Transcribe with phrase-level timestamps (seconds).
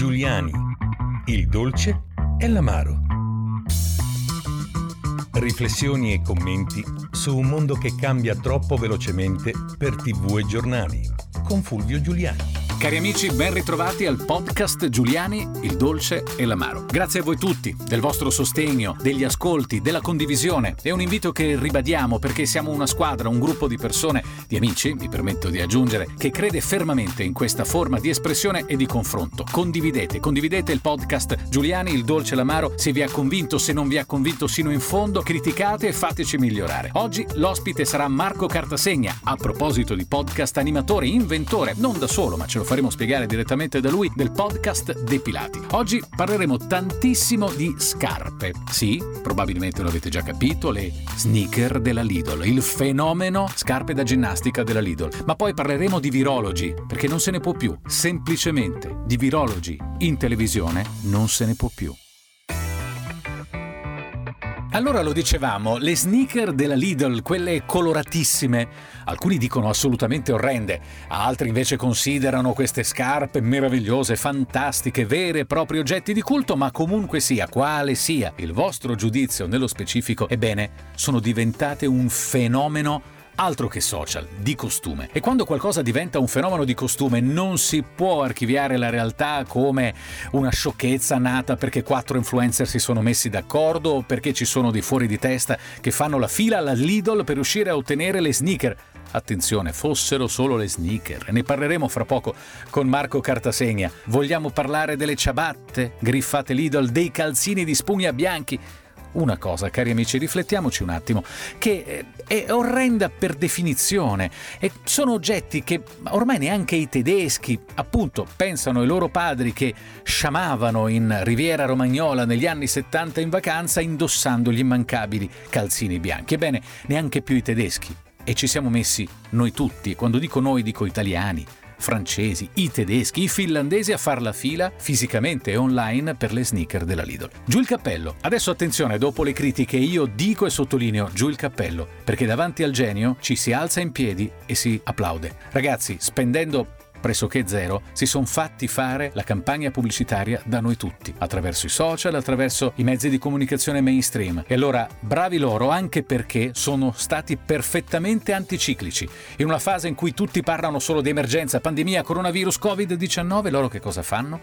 [0.00, 0.50] Giuliani,
[1.26, 2.04] il dolce
[2.38, 3.02] e l'amaro.
[5.32, 11.06] Riflessioni e commenti su un mondo che cambia troppo velocemente per tv e giornali.
[11.44, 12.59] Con Fulvio Giuliani.
[12.80, 16.86] Cari amici, ben ritrovati al podcast Giuliani, il dolce e l'amaro.
[16.86, 20.74] Grazie a voi tutti del vostro sostegno, degli ascolti, della condivisione.
[20.80, 24.94] È un invito che ribadiamo perché siamo una squadra, un gruppo di persone, di amici,
[24.94, 29.44] mi permetto di aggiungere, che crede fermamente in questa forma di espressione e di confronto.
[29.48, 33.88] Condividete, condividete il podcast Giuliani, il dolce e l'amaro, se vi ha convinto, se non
[33.88, 36.92] vi ha convinto sino in fondo, criticate e fateci migliorare.
[36.94, 42.46] Oggi l'ospite sarà Marco Cartasegna, a proposito di podcast animatore, inventore, non da solo, ma
[42.46, 45.60] ce lo faremo spiegare direttamente da lui del podcast Depilati.
[45.72, 48.52] Oggi parleremo tantissimo di scarpe.
[48.70, 54.62] Sì, probabilmente lo avete già capito, le sneaker della Lidl, il fenomeno scarpe da ginnastica
[54.62, 55.24] della Lidl.
[55.26, 57.76] Ma poi parleremo di virologi, perché non se ne può più.
[57.88, 61.92] Semplicemente di virologi in televisione non se ne può più.
[64.72, 68.68] Allora lo dicevamo, le sneaker della Lidl, quelle coloratissime,
[69.06, 76.12] alcuni dicono assolutamente orrende, altri invece considerano queste scarpe meravigliose, fantastiche, vere e propri oggetti
[76.12, 81.86] di culto, ma comunque sia, quale sia il vostro giudizio nello specifico, ebbene, sono diventate
[81.86, 83.02] un fenomeno
[83.36, 85.08] altro che social, di costume.
[85.12, 89.94] E quando qualcosa diventa un fenomeno di costume non si può archiviare la realtà come
[90.32, 94.82] una sciocchezza nata perché quattro influencer si sono messi d'accordo o perché ci sono dei
[94.82, 98.76] fuori di testa che fanno la fila alla Lidl per riuscire a ottenere le sneaker.
[99.12, 101.32] Attenzione, fossero solo le sneaker.
[101.32, 102.34] Ne parleremo fra poco
[102.70, 103.90] con Marco Cartasegna.
[104.04, 108.58] Vogliamo parlare delle ciabatte griffate Lidl, dei calzini di spugna bianchi
[109.12, 111.24] una cosa, cari amici, riflettiamoci un attimo,
[111.58, 118.26] che eh, è orrenda per definizione e sono oggetti che ormai neanche i tedeschi, appunto,
[118.36, 124.52] pensano ai loro padri che sciamavano in Riviera Romagnola negli anni 70 in vacanza indossando
[124.52, 126.34] gli immancabili calzini bianchi.
[126.34, 127.94] Ebbene, neanche più i tedeschi.
[128.22, 131.44] E ci siamo messi noi tutti, quando dico noi dico italiani,
[131.80, 136.84] francesi, i tedeschi, i finlandesi a far la fila fisicamente e online per le sneaker
[136.84, 137.30] della Lidl.
[137.44, 138.16] Giù il cappello.
[138.20, 142.70] Adesso attenzione, dopo le critiche io dico e sottolineo giù il cappello, perché davanti al
[142.70, 145.34] genio ci si alza in piedi e si applaude.
[145.50, 151.66] Ragazzi, spendendo pressoché zero, si sono fatti fare la campagna pubblicitaria da noi tutti, attraverso
[151.66, 154.44] i social, attraverso i mezzi di comunicazione mainstream.
[154.46, 159.08] E allora bravi loro anche perché sono stati perfettamente anticiclici.
[159.38, 163.80] In una fase in cui tutti parlano solo di emergenza, pandemia, coronavirus, Covid-19, loro che
[163.80, 164.40] cosa fanno?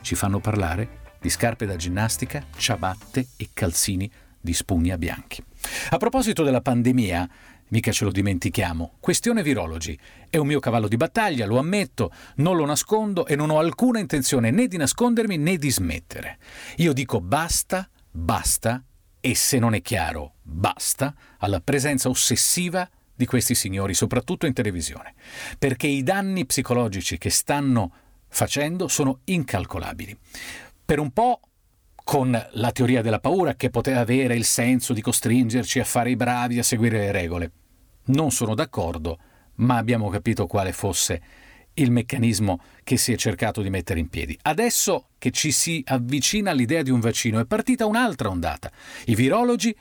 [0.00, 5.42] Ci fanno parlare di scarpe da ginnastica, ciabatte e calzini di spugna bianchi.
[5.90, 7.28] A proposito della pandemia,
[7.68, 8.94] Mica ce lo dimentichiamo.
[9.00, 9.98] Questione virologi.
[10.30, 13.98] È un mio cavallo di battaglia, lo ammetto, non lo nascondo e non ho alcuna
[13.98, 16.38] intenzione né di nascondermi né di smettere.
[16.76, 18.84] Io dico basta, basta
[19.20, 25.14] e se non è chiaro, basta alla presenza ossessiva di questi signori, soprattutto in televisione,
[25.58, 27.92] perché i danni psicologici che stanno
[28.28, 30.16] facendo sono incalcolabili.
[30.84, 31.40] Per un po'
[32.06, 36.14] con la teoria della paura che poteva avere il senso di costringerci a fare i
[36.14, 37.50] bravi, a seguire le regole.
[38.04, 39.18] Non sono d'accordo,
[39.56, 41.20] ma abbiamo capito quale fosse
[41.74, 44.38] il meccanismo che si è cercato di mettere in piedi.
[44.42, 48.70] Adesso che ci si avvicina all'idea di un vaccino è partita un'altra ondata.
[49.06, 49.76] I virologi,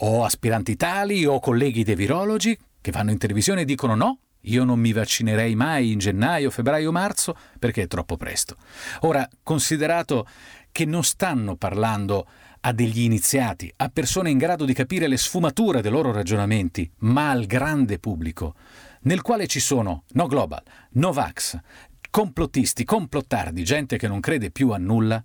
[0.00, 4.64] o aspiranti tali, o colleghi dei virologi, che vanno in televisione e dicono no, io
[4.64, 8.56] non mi vaccinerei mai in gennaio, febbraio, marzo perché è troppo presto.
[9.00, 10.26] Ora, considerato
[10.72, 12.26] che non stanno parlando
[12.60, 17.30] a degli iniziati, a persone in grado di capire le sfumature dei loro ragionamenti, ma
[17.30, 18.54] al grande pubblico,
[19.02, 20.62] nel quale ci sono no global,
[20.92, 21.58] no vax,
[22.10, 25.22] complottisti, complottardi, gente che non crede più a nulla,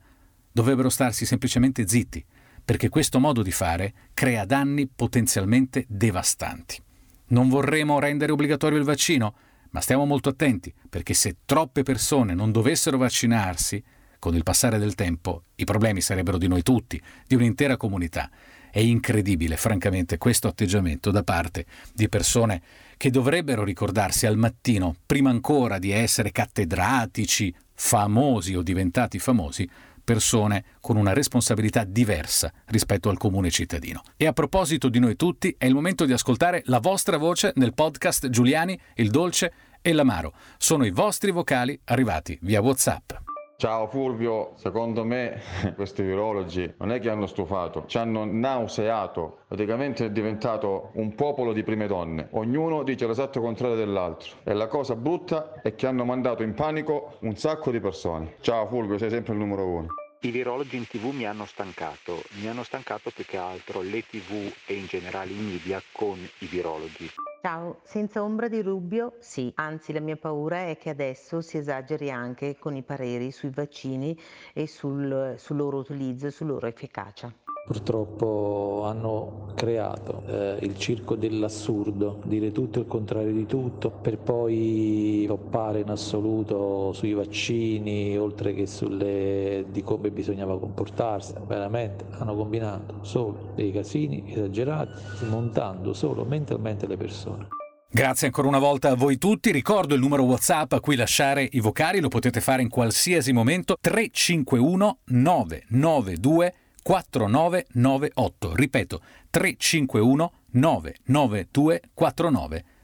[0.51, 2.23] dovrebbero starsi semplicemente zitti,
[2.65, 6.81] perché questo modo di fare crea danni potenzialmente devastanti.
[7.27, 9.35] Non vorremmo rendere obbligatorio il vaccino,
[9.69, 13.83] ma stiamo molto attenti, perché se troppe persone non dovessero vaccinarsi,
[14.19, 18.30] con il passare del tempo i problemi sarebbero di noi tutti, di un'intera comunità.
[18.69, 22.62] È incredibile, francamente, questo atteggiamento da parte di persone
[22.97, 29.69] che dovrebbero ricordarsi al mattino, prima ancora di essere cattedratici, famosi o diventati famosi,
[30.07, 34.01] persone con una responsabilità diversa rispetto al comune cittadino.
[34.15, 37.74] E a proposito di noi tutti, è il momento di ascoltare la vostra voce nel
[37.74, 39.51] podcast Giuliani, il dolce
[39.81, 40.33] e l'amaro.
[40.57, 43.26] Sono i vostri vocali arrivati via WhatsApp.
[43.59, 45.42] Ciao Fulvio, secondo me
[45.75, 51.54] questi virologi non è che hanno stufato, ci hanno nauseato, praticamente è diventato un popolo
[51.54, 56.06] di prime donne, ognuno dice l'esatto contrario dell'altro e la cosa brutta è che hanno
[56.06, 58.36] mandato in panico un sacco di persone.
[58.42, 59.88] Ciao Fulvio, sei sempre il numero uno.
[60.21, 64.53] I virologi in tv mi hanno stancato, mi hanno stancato più che altro le tv
[64.68, 67.10] e in generale i media con i virologi.
[67.47, 72.11] Ciao, senza ombra di dubbio sì, anzi la mia paura è che adesso si esageri
[72.11, 74.19] anche con i pareri sui vaccini
[74.51, 77.33] e sul, sul loro utilizzo e sulla loro efficacia
[77.67, 85.25] purtroppo hanno creato eh, il circo dell'assurdo, dire tutto il contrario di tutto, per poi
[85.27, 91.33] toppare in assoluto sui vaccini, oltre che sulle di come bisognava comportarsi.
[91.45, 97.47] Veramente hanno combinato solo dei casini esagerati, smontando solo mentalmente le persone.
[97.89, 99.51] Grazie ancora una volta a voi tutti.
[99.51, 103.75] Ricordo il numero WhatsApp a cui lasciare i vocali, lo potete fare in qualsiasi momento
[103.81, 106.53] 351 992
[106.88, 108.56] 4998.
[108.56, 112.76] Ripeto, 351 992 4998.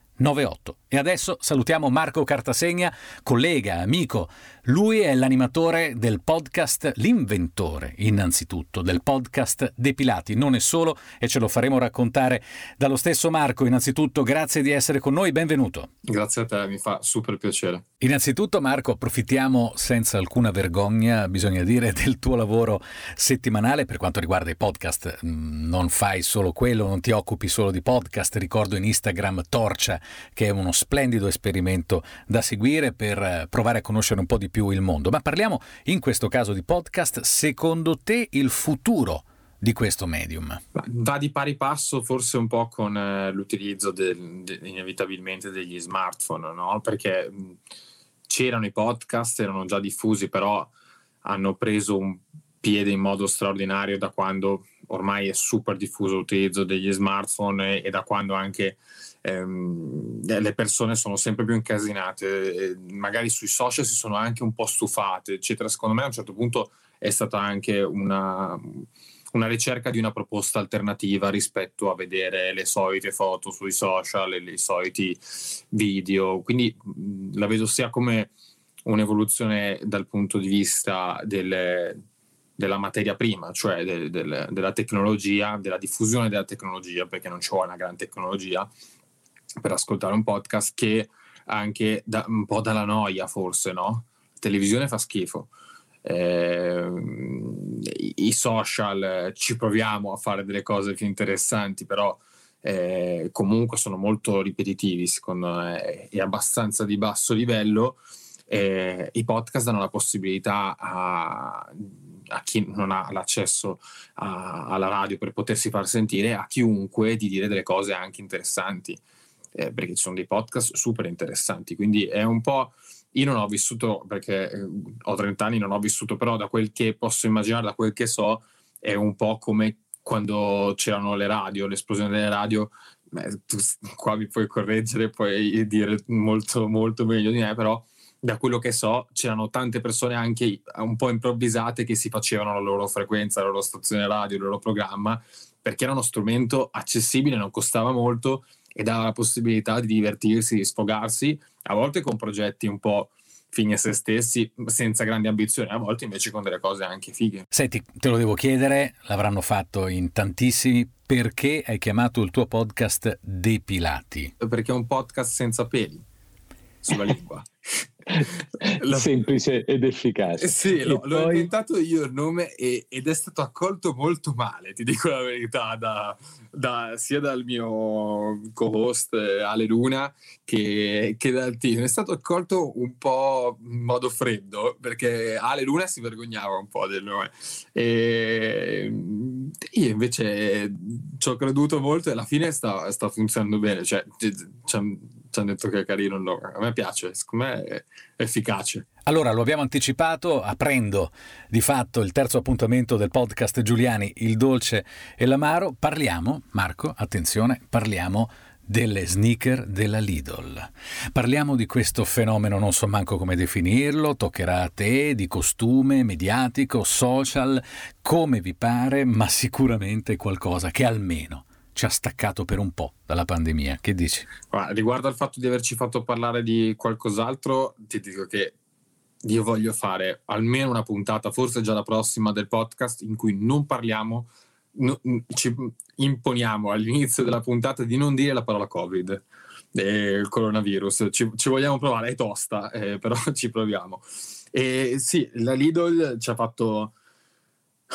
[0.87, 4.29] E adesso salutiamo Marco Cartasegna, collega, amico.
[4.67, 10.35] Lui è l'animatore del podcast, l'inventore innanzitutto del podcast Depilati.
[10.35, 12.41] Non è solo e ce lo faremo raccontare
[12.77, 13.65] dallo stesso Marco.
[13.65, 15.89] Innanzitutto grazie di essere con noi, benvenuto.
[15.99, 17.83] Grazie a te, mi fa super piacere.
[17.97, 22.79] Innanzitutto Marco, approfittiamo senza alcuna vergogna, bisogna dire, del tuo lavoro
[23.15, 25.19] settimanale per quanto riguarda i podcast.
[25.25, 28.35] Mm, non fai solo quello, non ti occupi solo di podcast.
[28.37, 29.99] Ricordo in Instagram Torcia,
[30.33, 34.49] che è uno splendido esperimento da seguire per eh, provare a conoscere un po' di
[34.49, 35.09] più il mondo.
[35.09, 39.23] Ma parliamo in questo caso di podcast, secondo te il futuro
[39.63, 40.61] di questo medium?
[40.71, 46.53] Va di pari passo forse un po' con eh, l'utilizzo del, de, inevitabilmente degli smartphone,
[46.53, 46.81] no?
[46.81, 47.31] perché
[48.27, 50.67] c'erano i podcast, erano già diffusi, però
[51.21, 52.17] hanno preso un
[52.63, 57.89] piede in modo straordinario da quando ormai è super diffuso l'utilizzo degli smartphone e, e
[57.89, 58.77] da quando anche
[59.19, 64.65] ehm, le persone sono sempre più incasinate, magari sui social si sono anche un po'
[64.65, 65.67] stufate, eccetera.
[65.67, 68.57] Secondo me a un certo punto è stata anche una,
[69.33, 74.37] una ricerca di una proposta alternativa rispetto a vedere le solite foto sui social e
[74.37, 75.13] i soliti
[75.67, 76.39] video.
[76.39, 76.73] Quindi
[77.33, 78.29] la vedo sia come
[78.83, 82.12] un'evoluzione dal punto di vista delle,
[82.63, 87.49] della materia prima, cioè del, del, della tecnologia, della diffusione della tecnologia, perché non ci
[87.49, 88.69] vuole una gran tecnologia,
[89.61, 91.09] per ascoltare un podcast che
[91.47, 94.05] anche da, un po' dalla noia forse, no?
[94.33, 95.49] La televisione fa schifo.
[96.01, 96.91] Eh,
[98.15, 102.17] i, social ci proviamo a fare delle cose più interessanti, però
[102.61, 107.97] eh, comunque sono molto ripetitivi, secondo me, e abbastanza di basso livello.
[108.45, 111.69] Eh, I podcast danno la possibilità a,
[112.33, 113.79] a chi non ha l'accesso
[114.15, 118.97] a, alla radio per potersi far sentire, a chiunque di dire delle cose anche interessanti.
[119.55, 122.73] Eh, perché ci sono dei podcast super interessanti, quindi è un po'...
[123.15, 124.67] Io non ho vissuto, perché eh,
[125.03, 128.07] ho 30 anni, non ho vissuto, però da quel che posso immaginare, da quel che
[128.07, 128.41] so,
[128.79, 132.69] è un po' come quando c'erano le radio, l'esplosione delle radio,
[133.03, 133.57] beh, tu
[133.95, 137.81] qua mi puoi correggere, puoi dire molto, molto meglio di me, però
[138.23, 142.61] da quello che so c'erano tante persone anche un po' improvvisate che si facevano la
[142.61, 145.21] loro frequenza, la loro stazione radio, il loro programma,
[145.61, 150.63] perché era uno strumento accessibile, non costava molto e dà la possibilità di divertirsi, di
[150.63, 153.09] sfogarsi, a volte con progetti un po'
[153.49, 157.45] fini a se stessi, senza grandi ambizioni, a volte invece con delle cose anche fighe.
[157.49, 163.19] Senti, te lo devo chiedere, l'avranno fatto in tantissimi, perché hai chiamato il tuo podcast
[163.19, 164.35] Depilati?
[164.37, 166.11] Perché è un podcast senza peli
[166.83, 167.41] sulla lingua.
[168.97, 170.47] semplice ed efficace.
[170.47, 171.09] Sì, l'ho, poi...
[171.09, 175.21] l'ho, inventato io il nome e, ed è stato accolto molto male, ti dico la
[175.21, 176.15] verità, da,
[176.51, 180.13] da, sia dal mio co-host eh, Ale Luna
[180.43, 181.81] che, che, dal team.
[181.83, 186.87] È stato accolto un po' in modo freddo perché Ale Luna si vergognava un po'
[186.87, 187.31] del nome.
[187.71, 188.91] E
[189.71, 190.73] io invece
[191.17, 193.83] ci ho creduto molto e alla fine sta, sta funzionando bene.
[193.83, 194.03] Cioè,
[195.33, 197.83] ci hanno detto che è carino il A me piace, secondo me è
[198.15, 198.87] efficace.
[199.05, 201.11] Allora, lo abbiamo anticipato, aprendo
[201.49, 204.85] di fatto il terzo appuntamento del podcast Giuliani, il dolce
[205.17, 208.29] e l'amaro, parliamo, Marco, attenzione, parliamo
[208.65, 210.71] delle sneaker della Lidl.
[211.11, 216.83] Parliamo di questo fenomeno, non so manco come definirlo, toccherà a te, di costume, mediatico,
[216.83, 217.61] social,
[218.01, 223.25] come vi pare, ma sicuramente qualcosa che almeno ci ha staccato per un po' dalla
[223.25, 223.79] pandemia.
[223.81, 224.25] Che dici?
[224.69, 228.53] Riguardo al fatto di averci fatto parlare di qualcos'altro, ti dico che
[229.25, 233.65] io voglio fare almeno una puntata, forse già la prossima del podcast, in cui non
[233.65, 234.29] parliamo,
[234.71, 234.99] no,
[235.33, 235.55] ci
[235.95, 239.23] imponiamo all'inizio della puntata di non dire la parola Covid
[239.81, 241.07] il coronavirus.
[241.09, 244.01] Ci, ci, vogliamo provare, è tosta, eh, però ci proviamo.
[244.51, 246.93] E sì, la Lidl ci ha fatto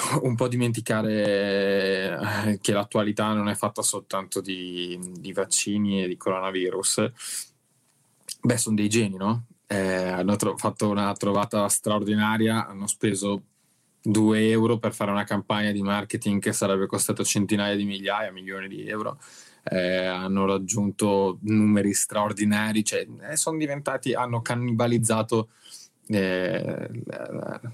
[0.22, 6.16] un po' dimenticare eh, che l'attualità non è fatta soltanto di, di vaccini e di
[6.16, 7.10] coronavirus.
[8.40, 9.46] Beh, sono dei geni, no?
[9.66, 13.42] Eh, hanno tro- fatto una trovata straordinaria, hanno speso
[14.02, 18.68] 2 euro per fare una campagna di marketing che sarebbe costata centinaia di migliaia, milioni
[18.68, 19.18] di euro
[19.70, 25.50] eh, hanno raggiunto numeri straordinari, cioè eh, sono diventati, hanno cannibalizzato
[26.08, 26.90] eh,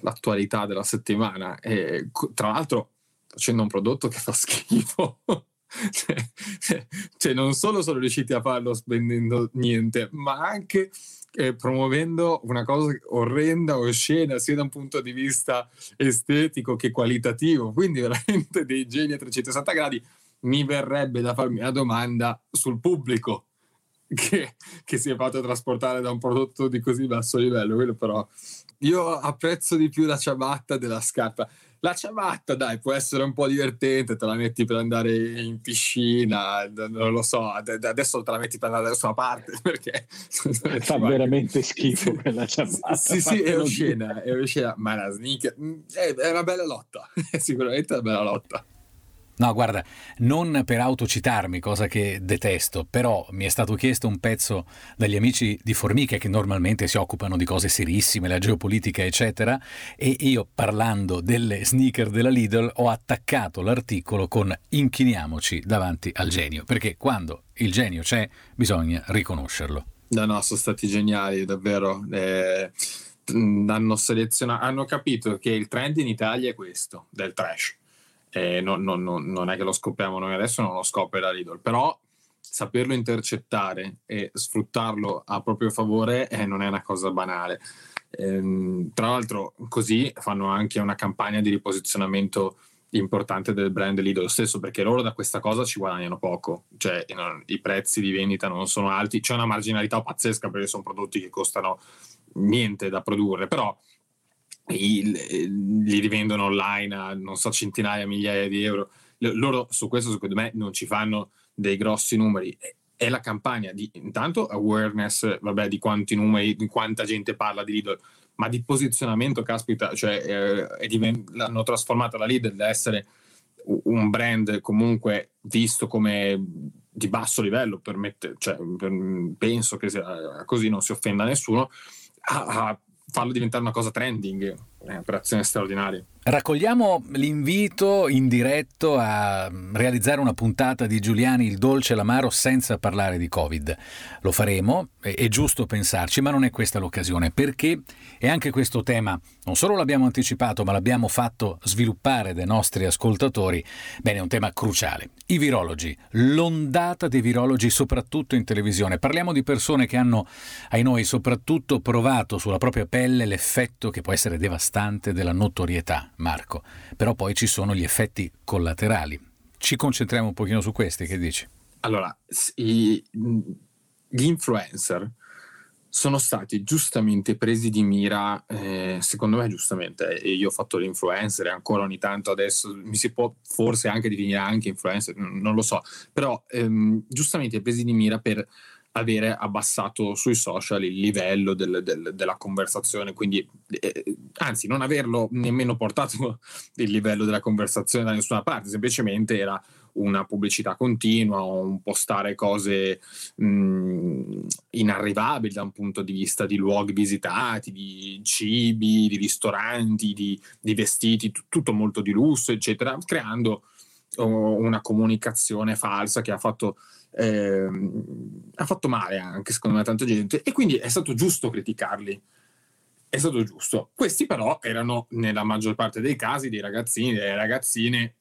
[0.01, 2.91] l'attualità della settimana e tra l'altro
[3.27, 5.21] facendo un prodotto che fa schifo.
[5.91, 6.87] cioè,
[7.17, 10.91] cioè, non solo sono riusciti a farlo spendendo niente, ma anche
[11.33, 17.73] eh, promuovendo una cosa orrenda, oscena, sia da un punto di vista estetico che qualitativo.
[17.73, 20.05] Quindi veramente dei geni a 360 gradi
[20.41, 23.47] mi verrebbe da farmi una domanda sul pubblico
[24.07, 27.75] che, che, si è fatto trasportare da un prodotto di così basso livello.
[27.75, 28.27] Quello però
[28.79, 31.49] io apprezzo di più la ciabatta della scarpa.
[31.81, 36.67] La ciabatta, dai, può essere un po' divertente, te la metti per andare in piscina,
[36.67, 40.07] non lo so, adesso te la metti per andare da nessuna parte perché
[40.81, 42.95] fa veramente schifo quella ciabatta.
[42.95, 47.07] Sì, sì, è oscena, è oscena, ma la sneaker mm, è, è una bella lotta,
[47.31, 48.65] è sicuramente una bella lotta.
[49.37, 49.85] No, guarda,
[50.19, 54.65] non per autocitarmi, cosa che detesto, però mi è stato chiesto un pezzo
[54.97, 59.61] dagli amici di Formiche che normalmente si occupano di cose serissime, la geopolitica, eccetera,
[59.97, 66.63] e io parlando delle sneaker della Lidl ho attaccato l'articolo con inchiniamoci davanti al genio,
[66.63, 69.85] perché quando il genio c'è bisogna riconoscerlo.
[70.09, 72.07] No, no, sono stati geniali, davvero.
[72.13, 72.71] Eh,
[73.27, 73.97] hanno
[74.47, 77.79] hanno capito che il trend in Italia è questo, del trash
[78.35, 81.61] eh, non, non, non, è che lo scopriamo noi adesso, non lo scopre la Lidl,
[81.61, 81.97] però
[82.41, 87.61] saperlo intercettare e sfruttarlo a proprio favore eh, non è una cosa banale.
[88.11, 92.59] Ehm, tra l'altro così fanno anche una campagna di riposizionamento
[92.91, 97.43] importante del brand Lidl stesso perché loro da questa cosa ci guadagnano poco cioè non,
[97.47, 101.29] i prezzi di vendita non sono alti c'è una marginalità pazzesca perché sono prodotti che
[101.29, 101.81] costano
[102.35, 103.77] niente da produrre però
[104.67, 108.91] li rivendono online a non so centinaia, migliaia di euro.
[109.19, 112.57] Loro su questo secondo me non ci fanno dei grossi numeri.
[112.97, 117.73] È la campagna di intanto awareness, vabbè, di quanti numeri, di quanta gente parla di
[117.73, 117.99] Lidl,
[118.37, 123.07] ma di posizionamento, caspita, cioè eh, divent- l'hanno trasformata la Lidl da essere
[123.67, 126.43] un brand comunque visto come
[126.97, 128.57] di basso livello, permette, cioè,
[129.37, 131.71] penso che sia così, non si offenda nessuno,
[132.27, 132.81] a, a
[133.15, 134.55] farlo diventare una cosa trending,
[134.87, 136.05] è un'operazione straordinaria.
[136.27, 142.79] Raccogliamo l'invito in diretto a realizzare una puntata di Giuliani il dolce e l'amaro senza
[142.79, 143.77] parlare di Covid.
[144.23, 147.79] Lo faremo, è giusto pensarci, ma non è questa l'occasione, perché
[148.19, 153.63] è anche questo tema, non solo l'abbiamo anticipato, ma l'abbiamo fatto sviluppare dai nostri ascoltatori,
[154.01, 155.11] bene, è un tema cruciale.
[155.27, 158.99] I virologi, l'ondata dei virologi soprattutto in televisione.
[158.99, 160.27] Parliamo di persone che hanno,
[160.71, 164.74] ai noi, soprattutto provato sulla propria pelle l'effetto che può essere devastante
[165.13, 166.65] della notorietà Marco,
[166.97, 169.21] però poi ci sono gli effetti collaterali.
[169.57, 171.47] Ci concentriamo un pochino su questi, che dici?
[171.81, 172.17] Allora,
[172.57, 175.09] i, gli influencer
[175.89, 181.47] sono stati giustamente presi di mira, eh, secondo me giustamente, e io ho fatto l'influencer
[181.47, 185.63] e ancora ogni tanto adesso mi si può forse anche definire anche influencer, non lo
[185.63, 188.45] so, però ehm, giustamente presi di mira per
[188.97, 195.29] avere abbassato sui social il livello del, del, della conversazione, quindi eh, anzi non averlo
[195.33, 196.39] nemmeno portato
[196.77, 199.61] il livello della conversazione da nessuna parte, semplicemente era
[199.95, 203.01] una pubblicità continua, un postare cose
[203.37, 210.41] mh, inarrivabili da un punto di vista di luoghi visitati, di cibi, di ristoranti, di,
[210.61, 213.65] di vestiti, t- tutto molto di lusso, eccetera, creando
[214.17, 216.77] oh, una comunicazione falsa che ha fatto
[217.17, 217.69] eh,
[218.57, 222.21] ha fatto male anche secondo me a tanta gente e quindi è stato giusto criticarli.
[223.09, 223.91] È stato giusto.
[223.95, 228.15] Questi però erano nella maggior parte dei casi dei ragazzini, delle ragazzine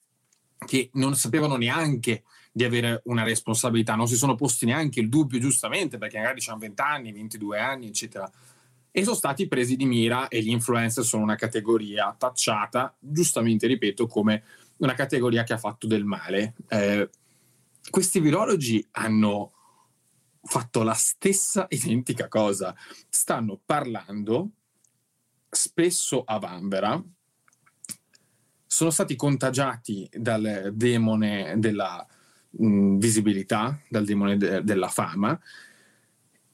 [0.66, 5.40] che non sapevano neanche di avere una responsabilità, non si sono posti neanche il dubbio
[5.40, 8.32] giustamente perché magari hanno 20 anni, 22 anni, eccetera.
[8.92, 14.06] E sono stati presi di mira e gli influencer sono una categoria tacciata, giustamente ripeto,
[14.06, 14.44] come
[14.78, 16.54] una categoria che ha fatto del male.
[16.68, 17.10] Eh,
[17.90, 19.53] questi virologi hanno
[20.44, 22.76] fatto la stessa identica cosa.
[23.10, 24.50] Stanno parlando
[25.50, 27.04] spesso a Vanvera
[28.74, 32.04] sono stati contagiati dal demone della
[32.50, 35.40] mh, visibilità, dal demone de- della fama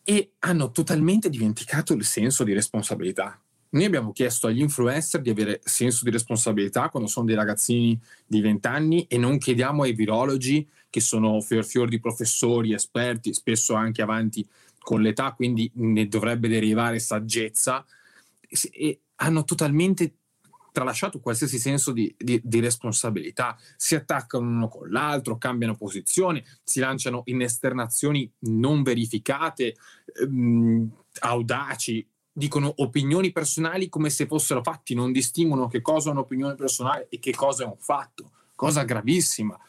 [0.04, 3.42] e hanno totalmente dimenticato il senso di responsabilità.
[3.70, 8.42] Noi abbiamo chiesto agli influencer di avere senso di responsabilità quando sono dei ragazzini di
[8.42, 13.74] 20 anni e non chiediamo ai virologi che sono fior fior di professori, esperti, spesso
[13.74, 14.48] anche avanti
[14.80, 17.86] con l'età, quindi ne dovrebbe derivare saggezza,
[18.72, 20.16] e hanno totalmente
[20.72, 26.80] tralasciato qualsiasi senso di, di, di, responsabilità, si attaccano uno con l'altro, cambiano posizione, si
[26.80, 29.76] lanciano in esternazioni non verificate,
[30.22, 30.90] ehm,
[31.22, 37.08] audaci, dicono opinioni personali come se fossero fatti, non distinguono che cosa è un'opinione personale
[37.10, 39.60] e che cosa è un fatto, cosa gravissima.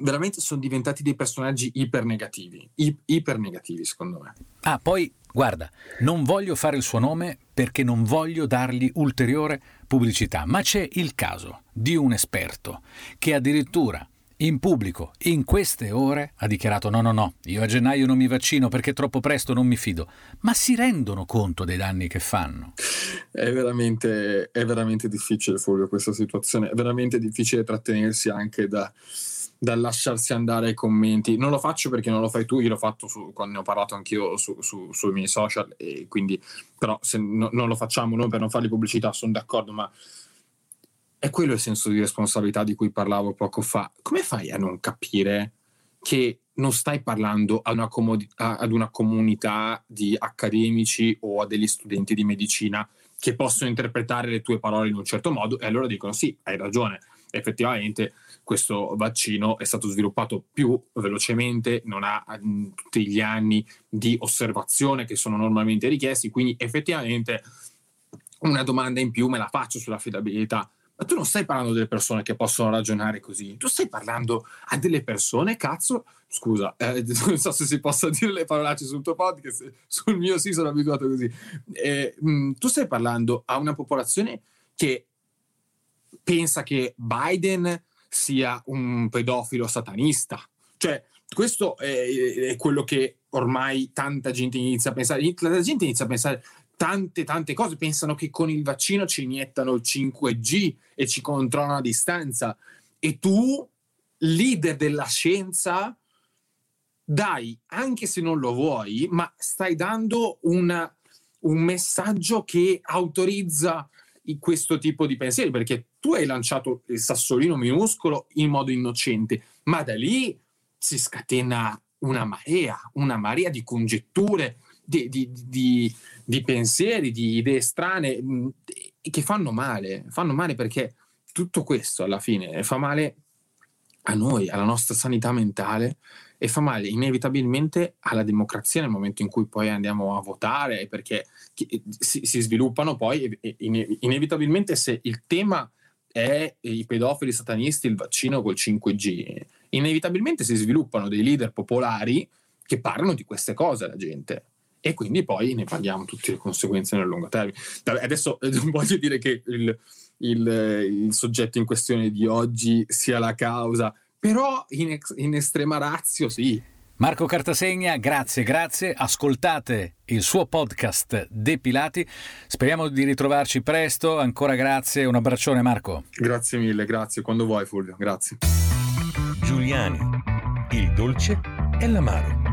[0.00, 2.68] Veramente sono diventati dei personaggi iper negativi,
[3.04, 4.34] iper negativi secondo me.
[4.62, 10.44] Ah, poi guarda, non voglio fare il suo nome perché non voglio dargli ulteriore pubblicità,
[10.46, 12.82] ma c'è il caso di un esperto
[13.18, 14.06] che addirittura
[14.40, 18.26] in pubblico in queste ore ha dichiarato no no no, io a gennaio non mi
[18.26, 22.72] vaccino perché troppo presto non mi fido, ma si rendono conto dei danni che fanno?
[23.30, 28.90] È veramente, è veramente difficile Fulvio questa situazione, è veramente difficile trattenersi anche da
[29.62, 31.36] dal lasciarsi andare ai commenti.
[31.36, 33.62] Non lo faccio perché non lo fai tu, io l'ho fatto su, quando ne ho
[33.62, 36.40] parlato anch'io su, su, sui miei social, e quindi
[36.78, 39.90] però se no, non lo facciamo noi per non fargli pubblicità, sono d'accordo, ma
[41.18, 43.92] è quello il senso di responsabilità di cui parlavo poco fa.
[44.00, 45.52] Come fai a non capire
[46.00, 51.66] che non stai parlando ad una, comodi- ad una comunità di accademici o a degli
[51.66, 52.88] studenti di medicina
[53.18, 56.56] che possono interpretare le tue parole in un certo modo e allora dicono sì, hai
[56.56, 57.00] ragione,
[57.30, 64.16] effettivamente questo vaccino è stato sviluppato più velocemente, non ha mm, tutti gli anni di
[64.20, 67.42] osservazione che sono normalmente richiesti, quindi effettivamente
[68.40, 70.68] una domanda in più me la faccio sull'affidabilità.
[70.96, 74.76] Ma tu non stai parlando delle persone che possono ragionare così, tu stai parlando a
[74.76, 79.14] delle persone, cazzo, scusa, eh, non so se si possa dire le parolacce sul tuo
[79.14, 81.32] podcast, sul mio sì sono abituato così.
[81.72, 84.42] Eh, mh, mm, tu stai parlando a una popolazione
[84.74, 85.06] che
[86.22, 90.40] pensa che Biden sia un pedofilo satanista.
[90.76, 91.02] Cioè,
[91.32, 95.34] questo è, è, quello che ormai tanta gente inizia a pensare.
[95.40, 96.42] La gente inizia a pensare
[96.76, 97.76] tante, tante cose.
[97.76, 102.56] Pensano che con il vaccino ci iniettano il 5G e ci controllano a distanza.
[102.98, 103.66] E tu,
[104.18, 105.96] leader della scienza,
[107.04, 110.92] dai, anche se non lo vuoi, ma stai dando una,
[111.40, 113.88] un messaggio che autorizza
[114.38, 119.82] questo tipo di pensieri, perché tu hai lanciato il sassolino minuscolo in modo innocente, ma
[119.82, 120.36] da lì
[120.76, 127.60] si scatena una marea, una marea di congetture, di, di, di, di pensieri, di idee
[127.60, 128.48] strane mm,
[129.00, 130.94] che fanno male, fanno male perché
[131.32, 133.16] tutto questo alla fine fa male
[134.04, 135.98] a noi, alla nostra sanità mentale
[136.38, 141.26] e fa male inevitabilmente alla democrazia nel momento in cui poi andiamo a votare, perché
[141.52, 145.70] si, si sviluppano poi inevitabilmente se il tema
[146.12, 152.28] è i pedofili satanisti, il vaccino col 5G, inevitabilmente si sviluppano dei leader popolari
[152.64, 154.44] che parlano di queste cose alla gente
[154.80, 157.56] e quindi poi ne paghiamo tutte le conseguenze nel lungo termine.
[157.84, 159.78] Adesso non voglio dire che il,
[160.18, 160.46] il,
[161.06, 166.28] il, soggetto in questione di oggi sia la causa, però in, ex, in estrema razio
[166.28, 166.60] sì.
[167.00, 168.92] Marco Cartasegna, grazie, grazie.
[168.94, 172.06] Ascoltate il suo podcast Depilati.
[172.46, 174.18] Speriamo di ritrovarci presto.
[174.18, 175.06] Ancora grazie.
[175.06, 176.04] Un abbraccione, Marco.
[176.14, 177.22] Grazie mille, grazie.
[177.22, 177.96] Quando vuoi, Fulvio.
[177.98, 178.36] Grazie.
[179.42, 179.98] Giuliani,
[180.72, 181.40] il dolce
[181.80, 182.49] e l'amaro.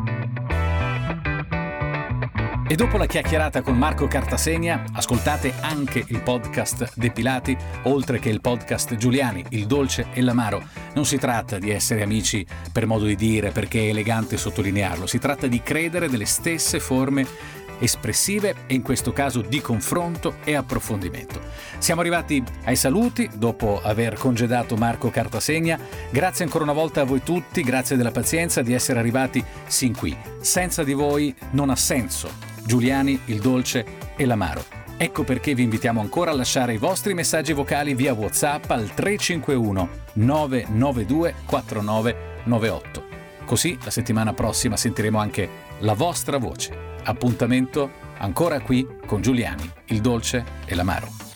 [2.69, 8.41] E dopo la chiacchierata con Marco Cartasegna, ascoltate anche il podcast Depilati, oltre che il
[8.41, 10.62] podcast Giuliani, il dolce e l'amaro.
[10.93, 15.17] Non si tratta di essere amici per modo di dire, perché è elegante sottolinearlo, si
[15.17, 17.25] tratta di credere delle stesse forme
[17.80, 21.39] espressive e in questo caso di confronto e approfondimento.
[21.77, 25.80] Siamo arrivati ai saluti dopo aver congedato Marco Cartasegna.
[26.10, 30.17] Grazie ancora una volta a voi tutti, grazie della pazienza di essere arrivati sin qui.
[30.41, 33.86] Senza di voi non ha senso Giuliani, il dolce
[34.17, 34.63] e l'amaro.
[34.97, 39.89] Ecco perché vi invitiamo ancora a lasciare i vostri messaggi vocali via WhatsApp al 351
[40.13, 43.03] 992 4998.
[43.45, 45.49] Così la settimana prossima sentiremo anche
[45.80, 46.95] la vostra voce.
[47.03, 51.26] Appuntamento ancora qui con Giuliani, il dolce e l'amaro.